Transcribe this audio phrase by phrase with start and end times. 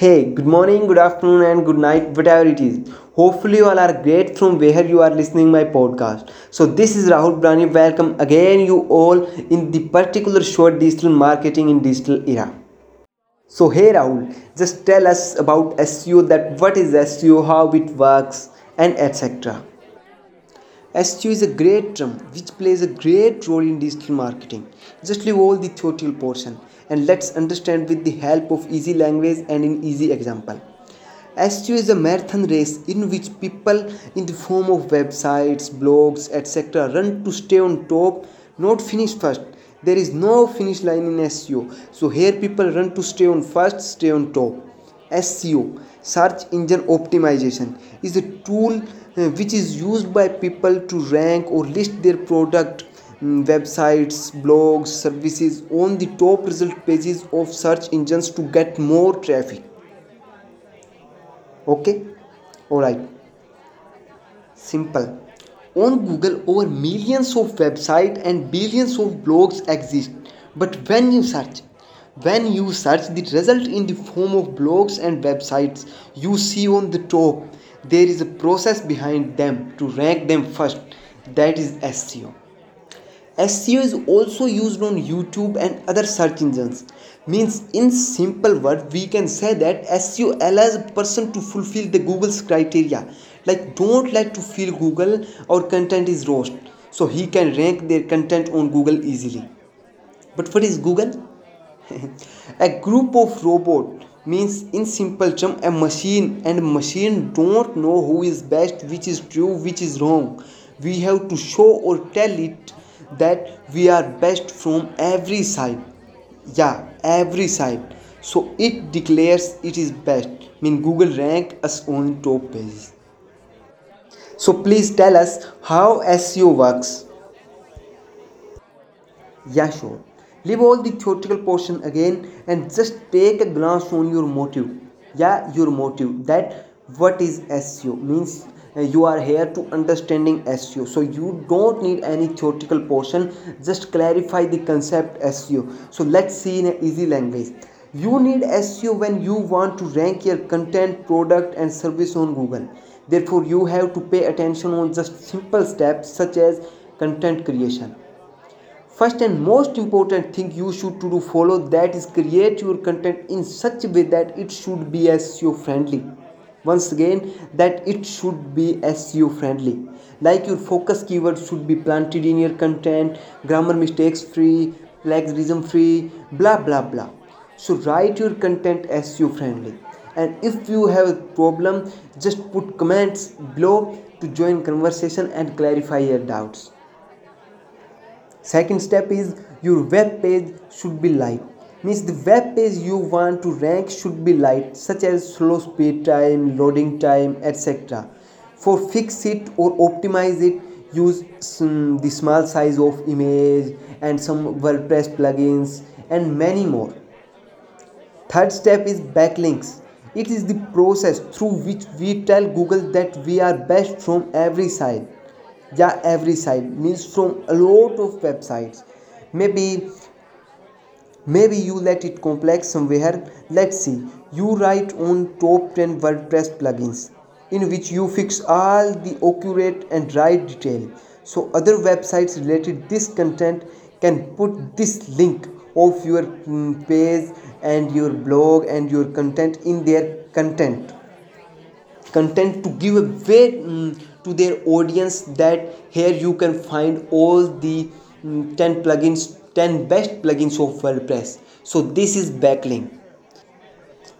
[0.00, 2.76] Hey, good morning, good afternoon, and good night, whatever it is.
[3.16, 6.30] Hopefully, you all are great from where you are listening my podcast.
[6.50, 7.66] So, this is Rahul Brani.
[7.70, 9.20] Welcome again, you all,
[9.56, 12.50] in the particular short digital marketing in digital era.
[13.46, 16.26] So, hey Rahul, just tell us about SEO.
[16.28, 18.48] That what is SEO, how it works,
[18.78, 19.62] and etc.
[20.94, 24.66] SEO is a great term which plays a great role in digital marketing.
[25.04, 26.58] Just leave all the theoretical portion
[26.88, 30.60] and let's understand with the help of easy language and in easy example.
[31.36, 36.92] SEO is a marathon race in which people in the form of websites, blogs, etc.
[36.92, 38.26] run to stay on top,
[38.58, 39.42] not finish first.
[39.84, 41.72] There is no finish line in SEO.
[41.94, 44.54] So here people run to stay on first, stay on top.
[45.12, 48.82] SEO, search engine optimization, is a tool
[49.14, 52.84] which is used by people to rank or list their product
[53.20, 59.16] mm, websites blogs services on the top result pages of search engines to get more
[59.18, 59.64] traffic.
[61.66, 62.06] Okay?
[62.68, 63.00] All right.
[64.54, 65.18] Simple.
[65.74, 70.10] On google over millions of websites and billions of blogs exist.
[70.56, 71.62] But when you search
[72.22, 76.90] when you search the result in the form of blogs and websites you see on
[76.90, 77.44] the top
[77.84, 80.80] there is a process behind them to rank them first.
[81.34, 82.34] That is seo
[83.48, 86.84] seo is also used on youtube and other search engines.
[87.26, 91.98] Means in simple word we can say that seo allows a person to fulfill the
[91.98, 93.06] google's criteria.
[93.46, 96.52] Like don't like to feel google our content is roast.
[96.90, 99.48] So he can rank their content on google easily.
[100.36, 101.26] But what is google?
[102.60, 108.22] A group of robot means in simple term a machine and machine don't know who
[108.22, 110.42] is best which is true which is wrong.
[110.80, 112.72] We have to show or tell it
[113.18, 115.82] that we are best from every side.
[116.54, 117.96] Yeah every side.
[118.20, 120.28] So it declares it is best.
[120.62, 122.92] Mean google rank us on top pages
[124.36, 127.04] so please tell us how seo works.
[129.52, 130.00] Yeah sure
[130.44, 134.70] leave all the theoretical portion again and just take a glance on your motive.
[135.14, 136.26] Yeah your motive.
[136.26, 138.46] That what is seo means
[138.76, 143.32] uh, you are here to understanding seo so you don't need any theoretical portion.
[143.64, 147.52] Just clarify the concept seo so let's see in an easy language.
[147.92, 152.68] You need seo when you want to rank your content product and service on google.
[153.08, 156.60] Therefore you have to pay attention on just simple steps such as
[156.98, 157.96] content creation
[159.00, 163.30] first and most important thing you should to do follow that is create your content
[163.34, 166.00] in such a way that it should be SEO friendly.
[166.64, 167.20] Once again
[167.54, 169.72] that it should be SEO friendly.
[170.20, 173.16] Like your focus keyword should be planted in your content
[173.46, 174.74] grammar mistakes free
[175.04, 177.08] plagiarism free blah blah blah.
[177.56, 179.78] So write your content SEO friendly.
[180.16, 181.90] And if you have a problem
[182.20, 183.78] just put comments below
[184.20, 186.70] to join conversation and clarify your doubts
[188.50, 191.42] second step is your web page should be light.
[191.82, 196.04] Means the web page you want to rank should be light such as slow speed
[196.04, 198.08] time loading time etc
[198.64, 200.60] for fix it or optimize it
[200.92, 206.92] use some, the small size of image and some wordpress plugins and many more.
[208.28, 209.80] Third step is backlinks.
[210.14, 214.68] It is the process through which we tell google that we are best from every
[214.68, 215.06] side
[215.76, 218.82] yeah every site means from a lot of websites.
[219.32, 219.90] Maybe
[221.26, 223.24] maybe you let it complex somewhere.
[223.50, 224.08] Let's see.
[224.32, 227.10] You write on top 10 wordpress plugins
[227.50, 230.90] in which you fix all the accurate and right detail.
[231.24, 233.64] So other websites related this content
[234.00, 237.30] can put this link of your mm, page
[237.62, 240.92] and your blog and your content in their content.
[242.12, 247.46] Content to give a way um, to their audience that here you can find all
[247.46, 247.88] the
[248.24, 251.38] um, 10 plugins 10 best plugins of wordpress.
[251.64, 252.98] So this is backlink.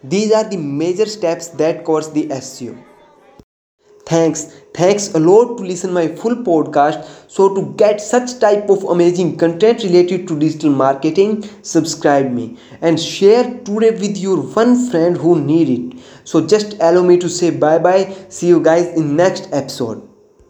[0.03, 2.77] These are the major steps that cause the seo
[4.11, 4.43] thanks.
[4.75, 7.09] Thanks a lot to listen my full podcast.
[7.31, 13.01] So to get such type of amazing content related to digital marketing subscribe me and
[13.01, 16.03] share today with your one friend who need it.
[16.25, 20.10] So just allow me to say bye bye see you guys in next episode